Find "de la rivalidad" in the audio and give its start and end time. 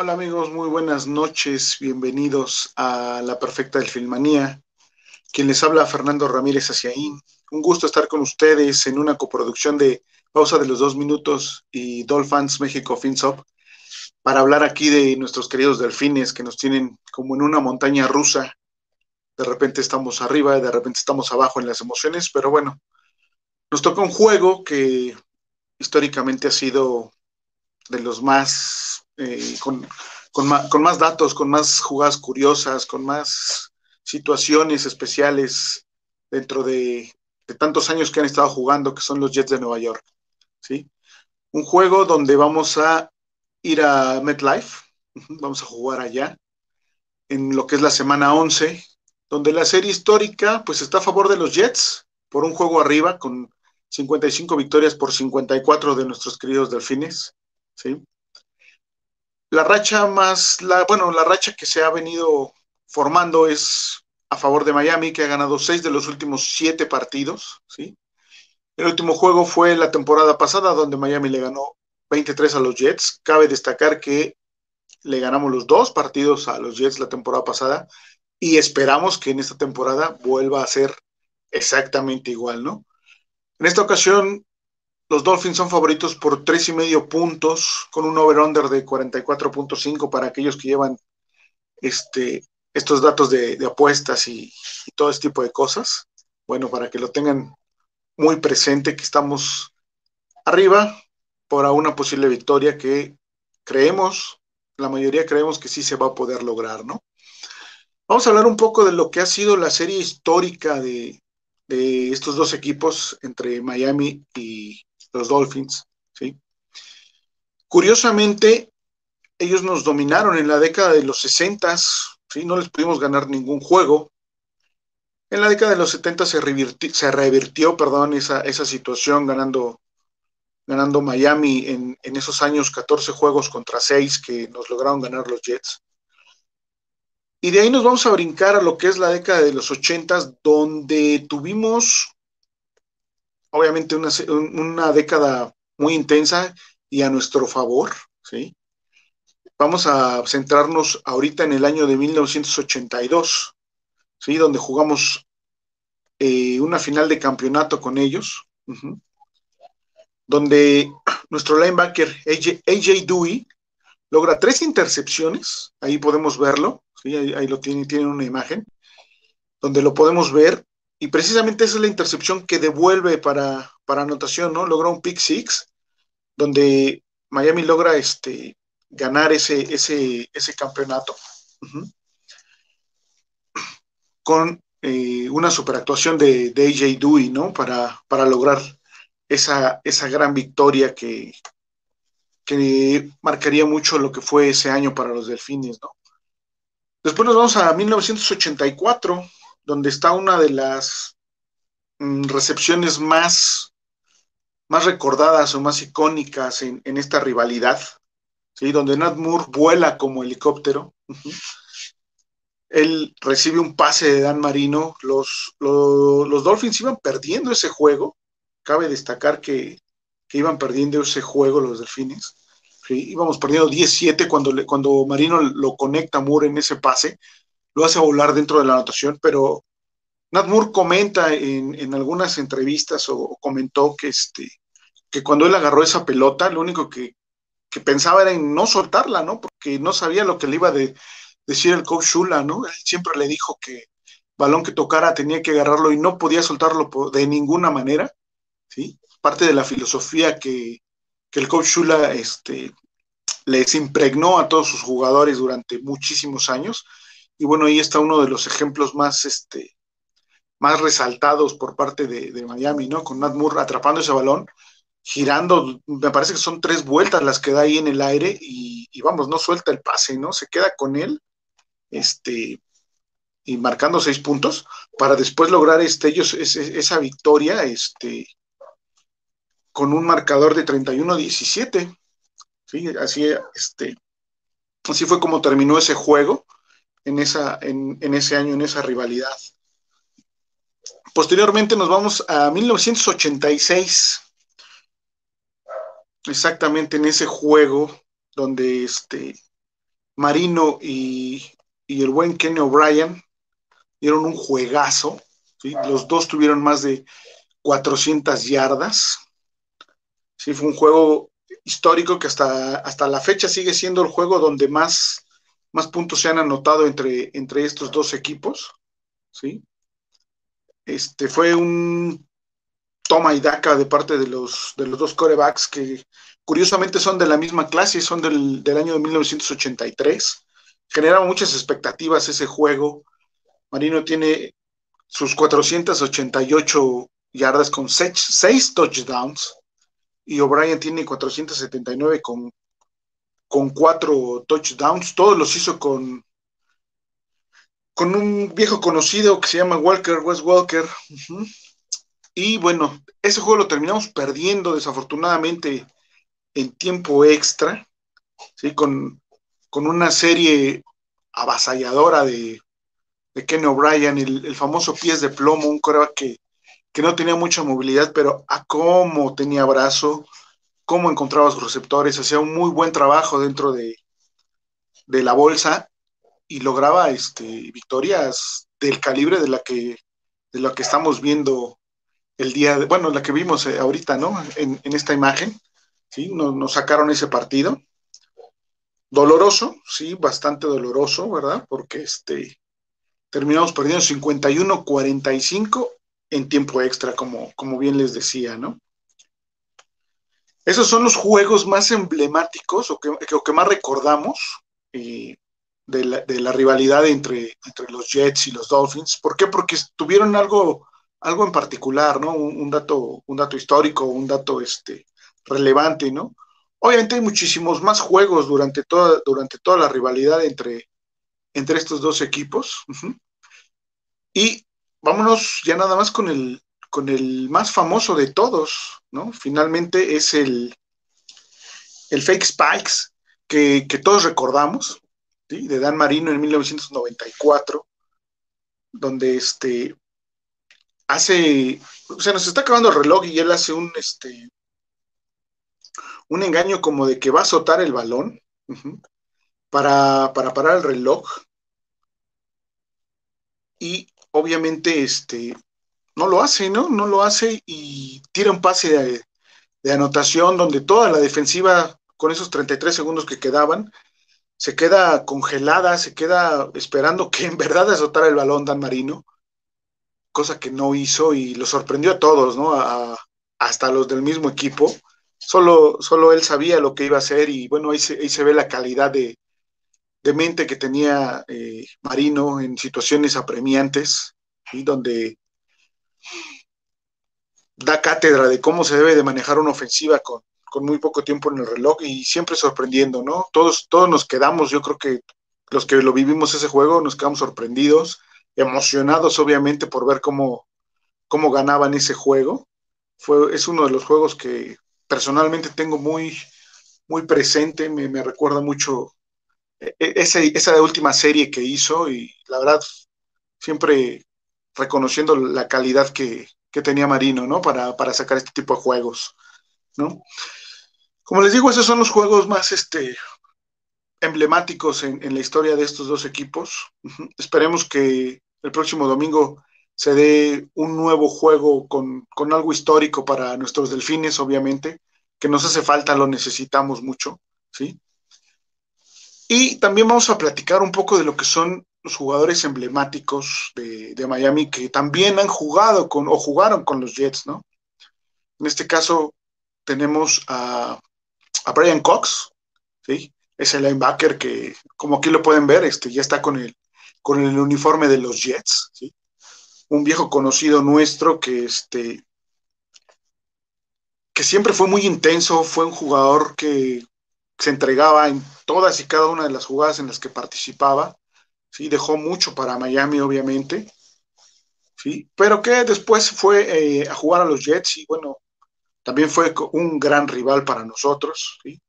404.92-407.06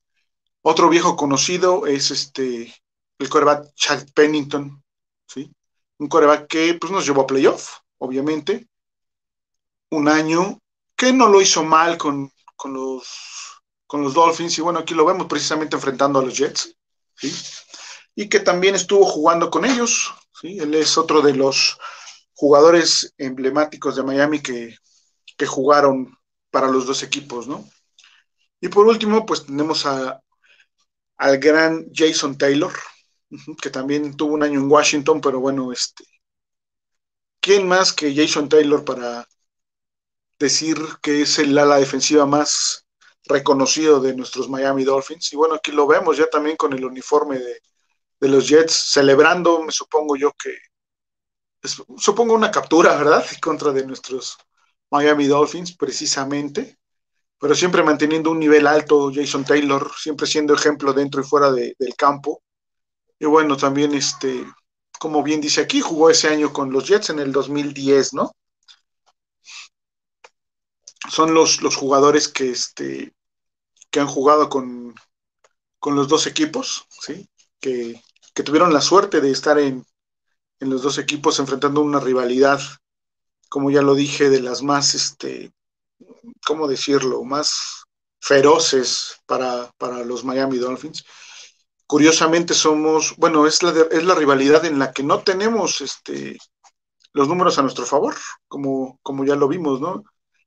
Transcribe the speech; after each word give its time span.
Otro 0.61 0.89
viejo 0.89 1.15
conocido 1.15 1.87
es 1.87 2.11
este, 2.11 2.71
el 3.17 3.29
quarterback 3.29 3.73
Chad 3.73 4.05
Pennington, 4.13 4.83
¿sí? 5.25 5.51
Un 5.97 6.07
coreback 6.07 6.47
que 6.47 6.75
pues, 6.75 6.91
nos 6.91 7.05
llevó 7.05 7.21
a 7.21 7.27
playoff, 7.27 7.77
obviamente. 7.97 8.67
Un 9.89 10.07
año 10.07 10.59
que 10.95 11.11
no 11.11 11.27
lo 11.27 11.41
hizo 11.41 11.63
mal 11.63 11.97
con, 11.97 12.31
los, 12.65 13.07
con 13.87 14.03
los 14.03 14.13
Dolphins, 14.13 14.57
y 14.59 14.61
bueno, 14.61 14.79
aquí 14.79 14.93
lo 14.93 15.05
vemos 15.05 15.25
precisamente 15.27 15.75
enfrentando 15.75 16.19
a 16.19 16.23
los 16.23 16.37
Jets, 16.37 16.77
¿sí? 17.15 17.33
Y 18.15 18.29
que 18.29 18.39
también 18.39 18.75
estuvo 18.75 19.05
jugando 19.05 19.49
con 19.49 19.65
ellos. 19.65 20.13
Él 20.43 20.73
es 20.75 20.97
otro 20.97 21.21
de 21.21 21.33
los 21.33 21.77
jugadores 22.33 23.13
emblemáticos 23.17 23.95
de 23.95 24.03
Miami 24.03 24.41
que, 24.41 24.75
que 25.37 25.45
jugaron 25.45 26.17
para 26.51 26.67
los 26.67 26.85
dos 26.85 27.03
equipos, 27.03 27.47
¿no? 27.47 27.67
Y 28.61 28.67
por 28.67 28.87
último, 28.87 29.25
pues 29.25 29.45
tenemos 29.45 29.85
a, 29.85 30.21
al 31.17 31.37
gran 31.37 31.85
Jason 31.93 32.37
Taylor, 32.37 32.73
que 33.61 33.69
también 33.69 34.15
tuvo 34.15 34.33
un 34.33 34.43
año 34.43 34.59
en 34.59 34.71
Washington, 34.71 35.21
pero 35.21 35.39
bueno, 35.39 35.71
este, 35.71 36.03
¿quién 37.39 37.67
más 37.67 37.93
que 37.93 38.15
Jason 38.15 38.49
Taylor 38.49 38.83
para 38.83 39.27
decir 40.39 40.77
que 41.01 41.21
es 41.21 41.39
el 41.39 41.57
ala 41.57 41.77
defensiva 41.77 42.25
más 42.25 42.85
reconocido 43.25 43.99
de 43.99 44.15
nuestros 44.15 44.49
Miami 44.49 44.83
Dolphins? 44.83 45.31
Y 45.33 45.35
bueno, 45.35 45.55
aquí 45.55 45.71
lo 45.71 45.87
vemos 45.87 46.17
ya 46.17 46.29
también 46.29 46.57
con 46.57 46.73
el 46.73 46.83
uniforme 46.83 47.37
de, 47.37 47.61
de 48.19 48.27
los 48.27 48.47
Jets, 48.47 48.91
celebrando, 48.91 49.63
me 49.63 49.71
supongo 49.71 50.15
yo 50.15 50.33
que, 50.33 50.55
supongo 51.97 52.33
una 52.33 52.51
captura, 52.51 52.95
¿verdad? 52.97 53.25
Contra 53.41 53.71
de 53.71 53.85
nuestros 53.85 54.37
Miami 54.89 55.27
Dolphins, 55.27 55.75
precisamente 55.75 56.79
pero 57.39 57.55
siempre 57.55 57.83
manteniendo 57.83 58.31
un 58.31 58.39
nivel 58.39 58.67
alto, 58.67 59.11
Jason 59.13 59.45
Taylor, 59.45 59.91
siempre 59.97 60.27
siendo 60.27 60.53
ejemplo 60.53 60.93
dentro 60.93 61.21
y 61.21 61.23
fuera 61.23 61.51
del 61.51 61.95
campo. 61.97 62.43
Y 63.17 63.25
bueno, 63.25 63.55
también, 63.55 63.93
este, 63.93 64.45
como 64.99 65.23
bien 65.23 65.39
dice 65.39 65.61
aquí, 65.61 65.79
jugó 65.79 66.09
ese 66.09 66.27
año 66.27 66.51
con 66.51 66.71
los 66.71 66.85
Jets 66.87 67.11
en 67.11 67.19
el 67.19 67.31
2010, 67.31 68.13
¿no? 68.13 68.33
Son 71.09 71.33
los, 71.33 71.61
los 71.61 71.77
jugadores 71.77 72.27
que, 72.27 72.51
este, 72.51 73.13
que 73.89 73.99
han 74.01 74.07
jugado 74.07 74.49
con, 74.49 74.93
con 75.79 75.95
los 75.95 76.09
dos 76.09 76.27
equipos, 76.27 76.87
¿sí? 76.89 77.29
Que, 77.61 78.03
que 78.39 78.43
tuvieron 78.43 78.71
la 78.71 78.79
suerte 78.79 79.19
de 79.19 79.31
estar 79.31 79.59
en, 79.59 79.85
en 80.61 80.69
los 80.69 80.81
dos 80.81 80.97
equipos 80.97 81.39
enfrentando 81.39 81.81
una 81.81 81.99
rivalidad, 81.99 82.61
como 83.49 83.69
ya 83.69 83.81
lo 83.81 83.95
dije, 83.95 84.29
de 84.29 84.39
las 84.39 84.63
más 84.63 84.95
este, 84.95 85.51
¿cómo 86.45 86.69
decirlo?, 86.69 87.21
más 87.25 87.83
feroces 88.21 89.17
para, 89.25 89.73
los 90.05 90.23
Miami 90.23 90.57
Dolphins. 90.57 91.03
Curiosamente 91.85 92.53
somos, 92.53 93.13
bueno, 93.17 93.45
es 93.45 93.61
la, 93.61 93.73
es 93.91 94.05
la 94.05 94.15
rivalidad 94.15 94.63
en 94.63 94.79
la 94.79 94.93
que 94.93 95.03
no 95.03 95.19
tenemos 95.19 95.81
este, 95.81 96.37
los 97.11 97.27
números 97.27 97.59
a 97.59 97.61
nuestro 97.61 97.85
favor, 97.85 98.15
como, 98.47 98.99
como 99.03 99.25
ya 99.25 99.35
lo 99.35 99.49
vimos, 99.49 99.81
¿no? 99.81 100.05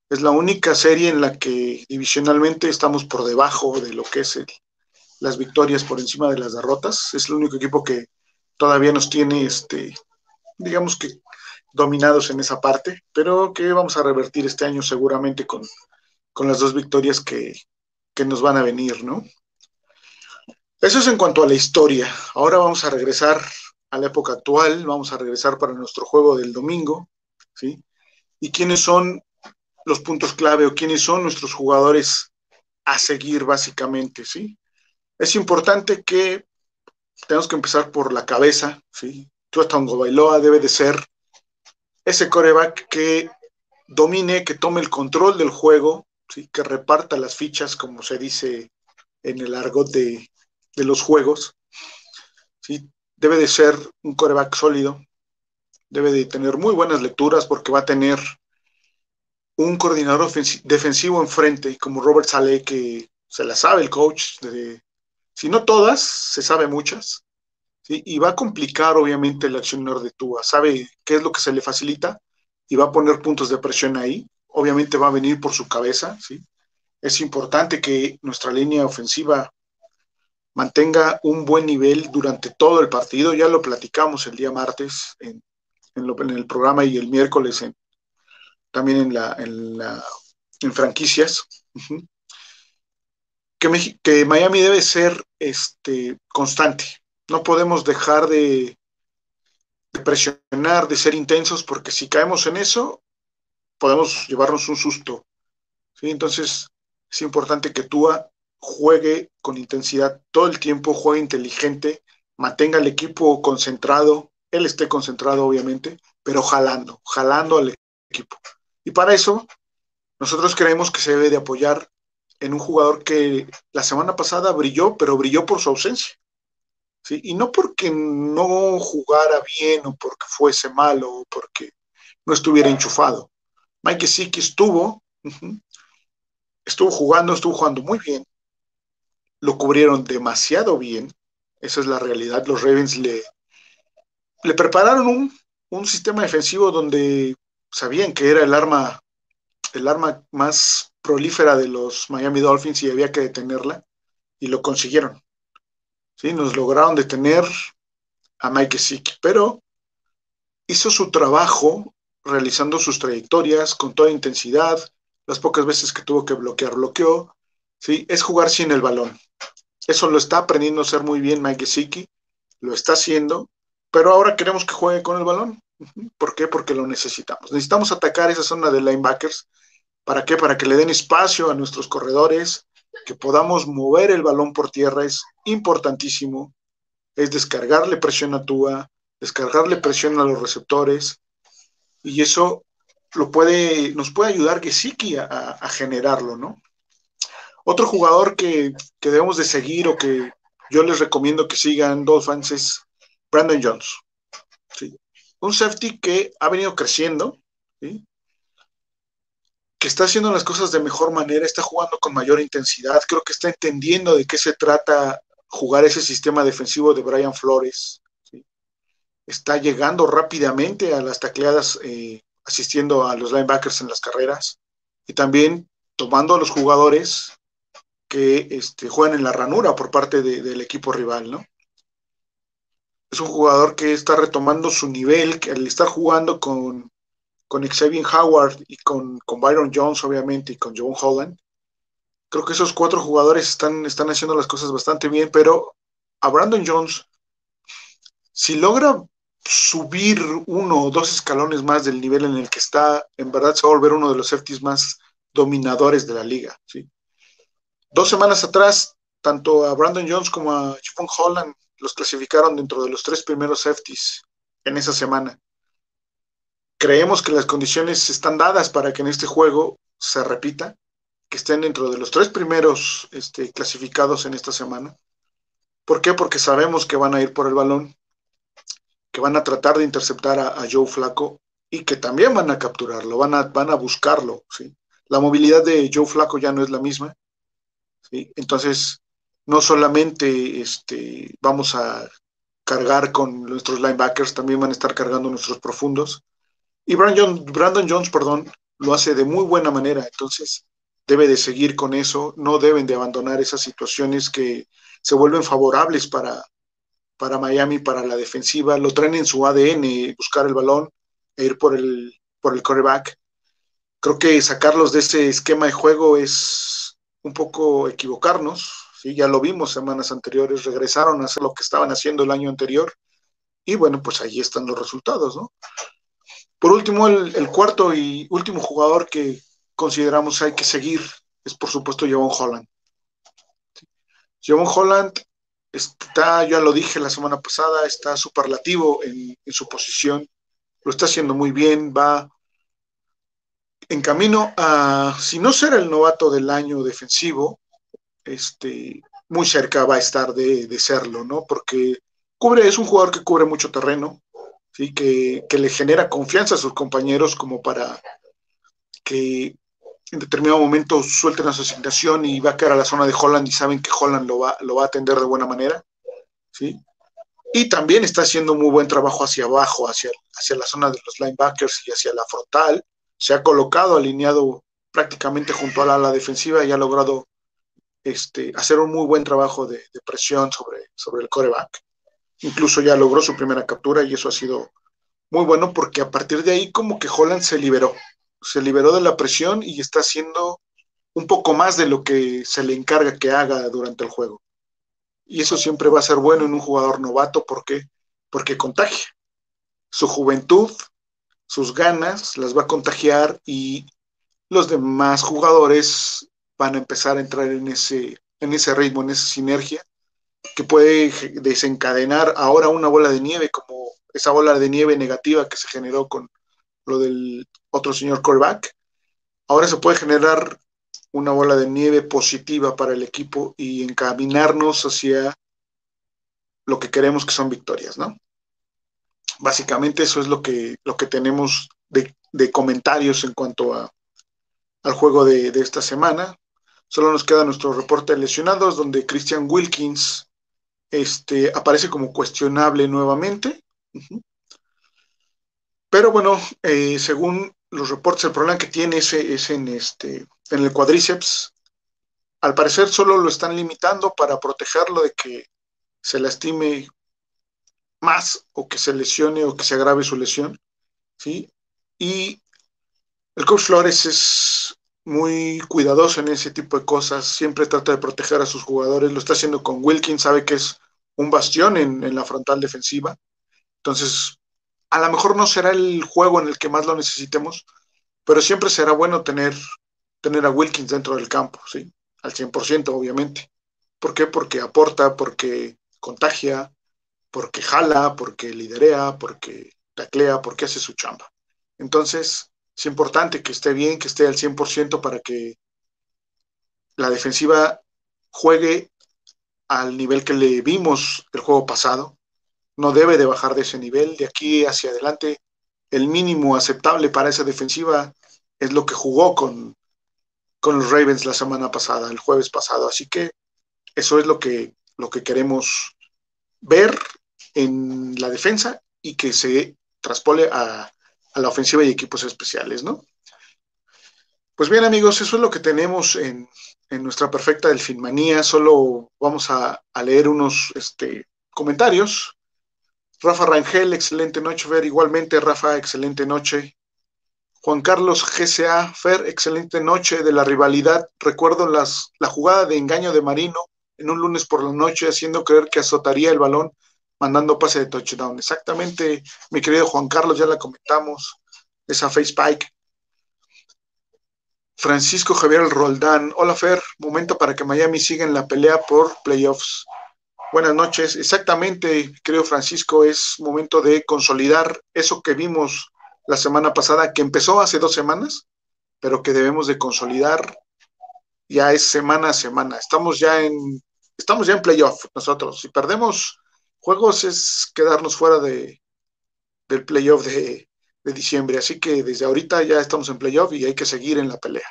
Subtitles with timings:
[0.08, 4.37] Es la única serie en la que divisionalmente estamos por debajo de lo que es
[5.23, 7.14] las victorias por encima de las derrotas.
[7.14, 8.07] Es el único equipo que
[8.57, 9.95] todavía nos tiene, este,
[10.59, 11.21] digamos que
[11.73, 15.62] dominados en esa parte, pero que vamos a revertir este año seguramente con,
[16.41, 17.55] las dos victorias que,
[18.26, 19.25] nos van a venir, ¿no?
[20.81, 22.12] Eso es en cuanto a la historia.
[22.35, 23.41] Ahora vamos a regresar
[23.91, 27.09] a la época actual, vamos a regresar para nuestro juego del domingo,
[27.55, 27.83] ¿sí?
[28.41, 29.23] Y quiénes son
[29.85, 32.33] los puntos clave o quiénes son nuestros jugadores
[32.85, 34.59] a seguir básicamente, ¿sí?
[35.19, 36.47] Es importante que
[37.26, 39.31] tenemos que empezar por la cabeza, ¿sí?
[39.50, 40.97] Tua Bailoa debe de ser
[42.04, 43.31] ese coreback que
[43.87, 46.07] domine, que tome el control del juego,
[46.50, 48.73] que reparta las fichas, como se dice
[49.23, 50.28] en el argot de,
[50.76, 51.54] los juegos.
[53.16, 55.00] Debe de ser un coreback sólido,
[55.90, 58.19] debe de tener muy buenas lecturas porque va a tener
[59.57, 60.33] un coordinador
[60.64, 64.83] defensivo enfrente, como Robert Saleh, que se la sabe el coach, de,
[65.42, 67.25] si no todas, se sabe muchas,
[67.88, 70.44] y va a complicar obviamente el accionar de Tua.
[70.44, 72.20] Sabe qué es lo que se le facilita
[72.68, 74.25] y va a poner puntos de presión ahí.
[74.46, 76.16] Obviamente va a venir por su cabeza.
[76.20, 76.46] ¿sí?
[77.00, 79.52] Es importante que nuestra línea ofensiva
[80.54, 83.34] mantenga un buen nivel durante todo el partido.
[83.34, 85.42] Ya lo platicamos el día martes en,
[85.96, 87.64] el programa y el miércoles
[88.70, 91.42] también en, la, en, franquicias.
[94.02, 97.02] Que, Miami debe ser este, constante
[97.33, 98.76] no podemos dejar de,
[100.04, 103.02] presionar, de ser intensos, porque si caemos en eso,
[103.78, 105.25] podemos llevarnos un susto.
[106.02, 106.69] Entonces,
[107.11, 112.02] es importante que Tua juegue con intensidad todo el tiempo, juegue inteligente,
[112.37, 117.75] mantenga al equipo concentrado, él esté concentrado obviamente, pero jalando, jalando al
[118.11, 118.37] equipo.
[118.85, 119.47] Y para eso,
[120.19, 121.88] nosotros creemos que se debe de apoyar
[122.42, 126.14] en un jugador que la semana pasada brilló, pero brilló por su ausencia.
[127.08, 131.70] Y no porque no jugara bien o porque fuese malo o porque
[132.26, 133.30] no estuviera enchufado.
[133.82, 135.02] Mike Siki estuvo,
[136.64, 138.25] estuvo jugando, estuvo jugando muy bien.
[139.40, 141.12] Lo cubrieron demasiado bien.
[141.61, 142.44] Esa es la realidad.
[142.46, 143.22] Los Ravens le,
[144.42, 145.38] le prepararon un,
[145.70, 147.37] un sistema defensivo donde
[147.70, 149.00] sabían que era el arma,
[149.75, 153.85] el arma más prolífera de los Miami Dolphins y había que detenerla
[154.38, 155.23] y lo consiguieron.
[156.14, 156.32] ¿sí?
[156.32, 157.44] Nos lograron detener
[158.38, 159.62] a Mike Siki, pero
[160.66, 161.94] hizo su trabajo
[162.25, 164.78] realizando sus trayectorias con toda intensidad,
[165.26, 167.37] las pocas veces que tuvo que bloquear, bloqueó,
[167.78, 168.06] ¿sí?
[168.09, 169.18] Es jugar sin el balón.
[169.87, 172.09] Eso lo está aprendiendo a hacer muy bien Mike Siki,
[172.61, 173.50] lo está haciendo,
[173.90, 175.61] pero ahora queremos que juegue con el balón.
[176.16, 176.47] ¿Por qué?
[176.47, 177.50] Porque lo necesitamos.
[177.50, 179.49] Necesitamos atacar esa zona de linebackers.
[180.04, 180.37] ¿Para qué?
[180.37, 182.66] Para que le den espacio a nuestros corredores,
[183.06, 186.54] que podamos mover el balón por tierra es importantísimo.
[187.14, 188.88] Es descargarle presión a Tua,
[189.21, 191.21] descargarle presión a los receptores,
[192.02, 192.64] y eso
[193.14, 194.73] lo puede, nos puede ayudar que
[195.18, 196.61] a, a, generarlo, ¿no?
[197.64, 200.32] Otro jugador que, debemos de seguir o que
[200.71, 202.80] yo les recomiendo que sigan Dolphins es
[203.30, 203.87] Brandon Jones.
[205.40, 207.38] Un safety que ha venido creciendo,
[207.80, 208.04] ¿sí?
[209.82, 213.32] Que está haciendo las cosas de mejor manera, está jugando con mayor intensidad, creo que
[213.32, 218.00] está entendiendo de qué se trata jugar ese sistema defensivo de Brian Flores.
[219.26, 224.60] Está llegando rápidamente a las tacleadas, eh, asistiendo a los linebackers en las carreras
[225.04, 227.32] y también tomando a los jugadores
[228.06, 231.44] que este, juegan en la ranura por parte del equipo rival, ¿no?
[233.10, 236.91] Es un jugador que está retomando su nivel, que al estar jugando con,
[237.52, 241.38] con Xavier Howard y con, Byron Jones, obviamente, y con John Holland,
[242.30, 245.76] creo que esos cuatro jugadores están, haciendo las cosas bastante bien, pero
[246.23, 247.04] a Brandon Jones,
[248.32, 249.04] si logra
[249.44, 253.66] subir uno o dos escalones más del nivel en el que está, en verdad se
[253.66, 254.99] va a volver uno de los safeties más
[255.35, 256.59] dominadores de la liga.
[257.90, 262.88] Dos semanas atrás, tanto a Brandon Jones como a Javon Holland los clasificaron dentro de
[262.88, 264.23] los tres primeros safeties
[264.64, 265.38] en esa semana.
[266.82, 270.74] Creemos que las condiciones están dadas para que en este juego se repita
[271.28, 274.96] que estén dentro de los tres primeros este, clasificados en esta semana.
[275.84, 276.12] ¿Por qué?
[276.14, 277.94] Porque sabemos que van a ir por el balón,
[279.12, 283.16] que van a tratar de interceptar a, Joe Flaco y que también van a capturarlo,
[283.16, 284.42] van a, van a buscarlo.
[285.06, 287.14] La movilidad de Joe Flaco ya no es la misma.
[288.10, 289.00] Entonces,
[289.46, 292.10] no solamente este, vamos a
[292.64, 296.24] cargar con nuestros linebackers, también van a estar cargando nuestros profundos.
[296.84, 300.04] Y Brandon, Brandon Jones, perdón, lo hace de muy buena manera.
[300.04, 300.66] Entonces,
[301.06, 304.66] debe de seguir con eso, no deben de abandonar esas situaciones que
[305.02, 306.42] se vuelven favorables para,
[307.16, 310.88] para Miami, para la defensiva, lo traen en su ADN, buscar el balón
[311.36, 313.16] e ir por el, por el coreback.
[314.00, 319.14] Creo que sacarlos de ese esquema de juego es un poco equivocarnos, ¿sí?
[319.14, 322.92] ya lo vimos semanas anteriores, regresaron a hacer lo que estaban haciendo el año anterior
[323.64, 325.52] y bueno, pues ahí están los resultados, ¿no?
[326.62, 329.42] Por último, el cuarto y último jugador que,
[329.75, 331.00] consideramos hay que seguir
[331.44, 332.66] es por supuesto Javon Holland.
[334.40, 335.12] Javon Holland
[335.72, 340.25] está, ya lo dije la semana pasada, está superlativo en, su posición,
[340.84, 342.28] lo está haciendo muy bien, va
[343.88, 347.58] en camino a, si no ser el novato del año defensivo,
[348.25, 351.44] este, muy cerca va a estar de, de serlo, ¿no?
[351.44, 351.98] Porque
[352.38, 354.22] cubre, es un jugador que cubre mucho terreno,
[354.73, 354.93] ¿sí?
[354.95, 358.00] que, que le genera confianza a sus compañeros como para
[359.04, 359.56] que
[360.13, 363.15] en determinado momento suelten a su asignación y va a caer a la zona de
[363.19, 365.82] Holland y saben que Holland lo va, lo va a atender de buena manera,
[366.50, 366.78] ¿sí?
[367.54, 371.21] Y también está haciendo muy buen trabajo hacia abajo, hacia, hacia la zona de los
[371.21, 372.82] linebackers y hacia la frontal.
[373.19, 377.28] Se ha colocado alineado prácticamente junto a la defensiva y ha logrado
[378.04, 381.82] este, hacer un muy buen trabajo de, de presión sobre, sobre el coreback.
[382.43, 384.71] Incluso ya logró su primera captura y eso ha sido
[385.31, 387.95] muy bueno porque a partir de ahí como que Holland se liberó,
[388.41, 390.61] se liberó de la presión y está haciendo
[391.15, 394.43] un poco más de lo que se le encarga que haga durante el juego.
[395.25, 397.89] Y eso siempre va a ser bueno en un jugador novato, ¿por qué?
[398.28, 399.07] Porque contagia.
[399.91, 400.71] Su juventud,
[401.47, 403.87] sus ganas, las va a contagiar y
[404.49, 406.28] los demás jugadores
[406.59, 409.83] van a empezar a entrar en ese, en ese ritmo, en esa sinergia,
[410.54, 411.10] que puede
[411.41, 416.08] desencadenar ahora una bola de nieve, como esa bola de nieve negativa que se generó
[416.08, 416.28] con
[416.86, 418.75] lo del otro señor Corback.
[419.49, 420.58] Ahora se puede generar
[421.12, 425.34] una bola de nieve positiva para el equipo y encaminarnos hacia
[426.67, 428.17] lo que queremos que son victorias, ¿no?
[429.41, 432.15] Básicamente eso es lo que, lo que tenemos de,
[432.50, 433.91] comentarios en cuanto a,
[434.82, 436.36] al juego de, esta semana.
[436.88, 440.28] Solo nos queda nuestro reporte de lesionados, donde Christian Wilkins
[440.93, 443.65] este, aparece como cuestionable nuevamente.
[445.91, 450.63] Pero bueno, eh, según los reportes, el problema que tiene es, es en, este, en
[450.63, 451.52] el cuadríceps.
[452.43, 455.47] Al parecer solo lo están limitando para protegerlo de que
[456.00, 456.89] se lastime
[458.00, 460.59] más o que se lesione o que se agrave su lesión.
[461.19, 461.50] ¿sí?
[461.99, 462.43] Y
[463.37, 468.41] el coach Flores es muy cuidadoso en ese tipo de cosas, siempre trata de proteger
[468.41, 470.78] a sus jugadores, lo está haciendo con Wilkins, sabe que es
[471.16, 473.16] un bastión en, la frontal defensiva,
[473.78, 474.38] entonces
[474.90, 477.64] a lo mejor no será el juego en el que más lo necesitemos,
[478.25, 479.54] pero siempre será bueno tener,
[480.20, 481.92] tener a Wilkins dentro del campo, ¿sí?
[482.22, 483.50] Al 100%, obviamente.
[483.98, 484.26] ¿Por qué?
[484.26, 486.72] Porque aporta, porque contagia,
[487.30, 491.32] porque jala, porque liderea, porque taclea, porque hace su chamba.
[491.78, 495.56] Entonces, es importante que esté bien, que esté al 100% para que
[496.96, 497.80] la defensiva
[498.30, 498.92] juegue
[499.80, 502.19] al nivel que le vimos el juego pasado,
[502.76, 504.17] no debe de bajar de ese nivel.
[504.17, 505.39] De aquí hacia adelante,
[505.91, 508.13] el mínimo aceptable para esa defensiva
[508.58, 509.76] es lo que jugó con,
[510.61, 512.89] con los Ravens la semana pasada, el jueves pasado.
[512.89, 513.32] Así que
[513.95, 515.97] eso es lo que, lo que queremos
[516.61, 516.99] ver
[517.54, 520.91] en la defensa y que se traspole a,
[521.35, 523.04] la ofensiva y equipos especiales, ¿no?
[524.62, 526.48] Pues bien, amigos, eso es lo que tenemos en,
[526.88, 528.44] nuestra perfecta delfinmanía.
[528.44, 532.36] Solo vamos a, leer unos este, comentarios.
[533.20, 534.84] Rafa Rangel, excelente noche, Fer.
[534.84, 536.76] Igualmente, Rafa, excelente noche.
[537.60, 541.08] Juan Carlos GCA, Fer, excelente noche de la rivalidad.
[541.18, 543.66] Recuerdo las, la jugada de engaño de Marino
[543.98, 546.70] en un lunes por la noche, haciendo creer que azotaría el balón,
[547.18, 548.38] mandando pase de touchdown.
[548.38, 551.34] Exactamente, mi querido Juan Carlos, ya la comentamos,
[551.88, 552.72] esa face pike.
[554.82, 559.86] Francisco Javier Roldán, hola Fer, momento para que Miami siga en la pelea por playoffs.
[560.52, 565.88] Buenas noches, exactamente, creo Francisco, es momento de consolidar eso que vimos
[566.26, 568.49] la semana pasada, que empezó hace dos semanas,
[568.99, 570.58] pero que debemos de consolidar
[571.49, 572.76] ya es semana a semana.
[572.76, 573.80] Estamos ya en,
[574.16, 575.60] estamos ya en playoff nosotros.
[575.60, 576.40] Si perdemos
[576.80, 578.82] juegos es quedarnos fuera de,
[579.68, 580.68] del playoff de,
[581.04, 581.58] de diciembre.
[581.58, 584.69] Así que desde ahorita ya estamos en playoff y hay que seguir en la pelea.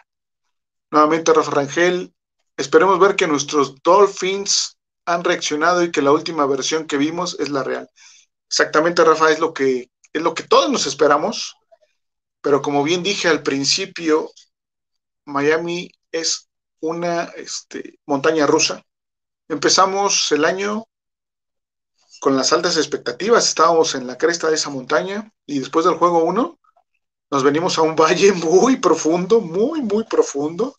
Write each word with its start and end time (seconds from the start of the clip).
Nuevamente, 0.92 1.34
Rafa 1.34 1.52
Rangel, 1.52 2.14
esperemos 2.58 3.00
ver 3.00 3.16
que 3.16 3.28
nuestros 3.28 3.82
Dolphins 3.82 4.78
han 5.06 5.24
reaccionado 5.24 5.84
y 5.84 5.92
que 5.92 6.02
la 6.02 6.12
última 6.12 6.46
versión 6.46 6.86
que 6.86 6.98
vimos 6.98 7.38
es 7.40 7.50
la 7.50 7.64
real. 7.64 7.90
Exactamente, 8.48 9.04
Rafa, 9.04 9.32
es 9.32 9.40
lo 9.40 9.54
que 9.54 9.90
es 10.14 10.22
lo 10.22 10.34
que 10.34 10.44
todos 10.44 10.70
nos 10.70 10.86
esperamos, 10.88 11.56
pero 12.42 12.62
como 12.62 12.84
bien 12.84 13.02
dije 13.04 13.30
al 13.30 13.44
principio, 13.44 14.30
Miami 15.26 15.92
es 16.12 16.50
una 16.82 17.26
este, 17.38 18.00
montaña 18.06 18.46
rusa. 18.46 18.84
Empezamos 19.48 20.32
el 20.32 20.46
año 20.46 20.86
con 22.22 22.36
las 22.36 22.54
altas 22.54 22.78
expectativas, 22.78 23.48
estábamos 23.48 23.96
en 23.96 24.06
la 24.06 24.16
cresta 24.16 24.48
de 24.48 24.54
esa 24.54 24.70
montaña 24.70 25.34
y 25.48 25.58
después 25.58 25.86
del 25.86 25.96
juego 25.96 26.24
1 26.24 26.60
nos 27.32 27.44
venimos 27.44 27.80
a 27.80 27.82
un 27.82 27.96
valle 28.00 28.32
muy 28.32 28.78
profundo, 28.78 29.42
muy, 29.42 29.82
muy 29.82 30.04
profundo, 30.04 30.76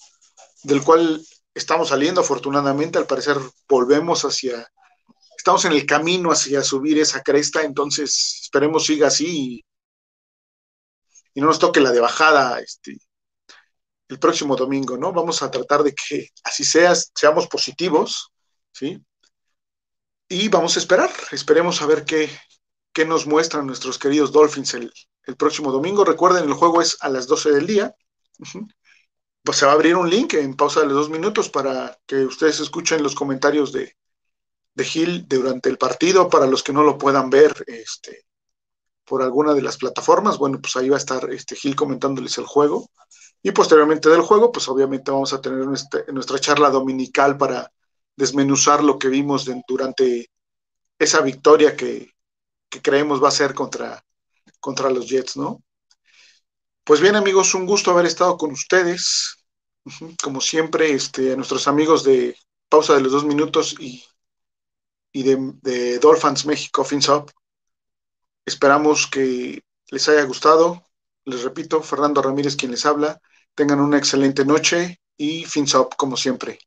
del 0.63 0.85
cual 0.85 1.21
estamos 1.53 1.89
saliendo 1.89 2.21
afortunadamente, 2.21 2.97
al 2.97 3.09
parecer 3.09 3.39
volvemos 3.69 4.25
hacia 4.25 4.71
estamos 5.37 5.65
en 5.65 5.73
el 5.73 5.85
camino 5.85 6.31
hacia 6.31 6.63
subir 6.63 7.01
esa 7.01 7.25
cresta, 7.25 7.65
entonces 7.65 8.43
esperemos 8.43 8.87
siga 8.87 9.09
así 9.09 9.65
y, 11.35 11.41
no 11.41 11.49
nos 11.49 11.59
toque 11.59 11.81
la 11.81 11.91
de 11.91 11.99
bajada 11.99 12.61
este, 12.61 12.99
el 14.07 14.21
próximo 14.21 14.55
domingo, 14.55 14.97
¿no? 14.97 15.13
Vamos 15.13 15.43
a 15.43 15.51
tratar 15.51 15.83
de 15.83 15.93
que 15.93 16.29
así 16.45 16.63
sea, 16.63 16.93
seamos 16.95 17.49
positivos, 17.49 18.31
¿sí? 18.73 19.05
Y 20.33 20.49
vamos 20.49 20.77
a 20.77 20.79
esperar, 20.79 21.11
esperemos 21.31 21.83
a 21.83 21.87
ver 21.87 22.07
qué, 22.07 22.31
qué 22.95 23.05
nos 23.05 23.27
muestran 23.27 23.67
nuestros 23.67 23.99
queridos 23.99 24.33
Dolphins 24.33 24.73
el, 24.73 24.91
próximo 25.37 25.71
domingo. 25.71 26.07
Recuerden, 26.07 26.45
el 26.45 26.55
juego 26.55 26.81
es 26.81 26.97
a 27.01 27.11
las 27.11 27.27
12 27.27 27.51
del 27.51 27.67
día. 27.67 27.95
Pues 29.45 29.59
se 29.59 29.67
va 29.67 29.73
a 29.73 29.75
abrir 29.75 29.95
un 29.95 30.09
link 30.09 30.33
en 30.33 30.57
pausa 30.57 30.81
de 30.81 30.87
dos 30.87 31.11
minutos 31.11 31.51
para 31.51 31.99
que 32.07 32.25
ustedes 32.25 32.61
escuchen 32.61 33.03
los 33.03 33.15
comentarios 33.15 33.73
de, 33.73 33.95
de 34.73 34.85
Gil 34.85 35.29
durante 35.29 35.69
el 35.69 35.77
partido 35.77 36.31
para 36.31 36.47
los 36.47 36.63
que 36.63 36.73
no 36.73 36.83
lo 36.83 36.97
puedan 36.97 37.29
ver 37.29 37.53
este, 37.67 38.25
por 39.05 39.21
alguna 39.21 39.53
de 39.53 39.61
las 39.61 39.77
plataformas. 39.77 40.39
Bueno, 40.39 40.61
pues 40.63 40.75
ahí 40.77 40.89
va 40.89 40.97
a 40.97 40.99
estar 40.99 41.31
este, 41.31 41.57
Gil 41.57 41.77
comentándoles 41.77 42.39
el 42.39 42.47
juego. 42.47 42.89
Y 43.43 43.51
posteriormente 43.51 44.09
del 44.09 44.23
juego, 44.23 44.51
pues 44.51 44.67
obviamente 44.69 45.11
vamos 45.11 45.35
a 45.35 45.43
tener 45.43 45.67
nuestra, 45.67 46.39
charla 46.39 46.71
dominical 46.71 47.37
para 47.37 47.71
desmenuzar 48.17 48.83
lo 48.83 48.99
que 48.99 49.09
vimos 49.09 49.49
durante 49.67 50.31
esa 50.99 51.21
victoria 51.21 51.77
que, 51.77 52.11
creemos 52.83 53.23
va 53.23 53.29
a 53.29 53.33
ser 53.33 53.53
contra, 53.55 54.03
contra 54.59 54.89
los 54.89 55.07
Jets, 55.09 55.37
¿no? 55.37 55.63
Pues 56.85 57.01
bien, 57.01 57.17
amigos, 57.17 57.55
un 57.55 57.67
gusto 57.67 57.91
haber 57.91 58.07
estado 58.07 58.37
con 58.37 58.51
ustedes. 58.51 59.37
Como 60.23 60.41
siempre, 60.41 60.93
este, 60.93 61.33
a 61.33 61.37
nuestros 61.37 61.69
amigos 61.69 62.03
de 62.03 62.37
Pausa 62.69 62.95
de 62.95 63.03
los 63.03 63.13
Dos 63.13 63.25
Minutos 63.25 63.77
y 63.79 64.03
y 65.13 65.23
de, 65.23 65.99
Dolphins 65.99 66.47
México 66.47 66.85
FinSop. 66.85 67.31
Esperamos 68.47 69.07
que 69.07 69.63
les 69.89 70.09
haya 70.09 70.25
gustado. 70.25 70.83
Les 71.25 71.43
repito, 71.43 71.83
Fernando 71.83 72.23
Ramírez 72.23 72.57
quien 72.57 72.73
les 72.73 72.87
habla. 72.87 73.21
Tengan 73.55 73.81
una 73.81 73.99
excelente 73.99 74.45
noche 74.45 75.01
y 75.17 75.45
FinSop 75.45 75.95
como 75.97 76.17
siempre. 76.17 76.59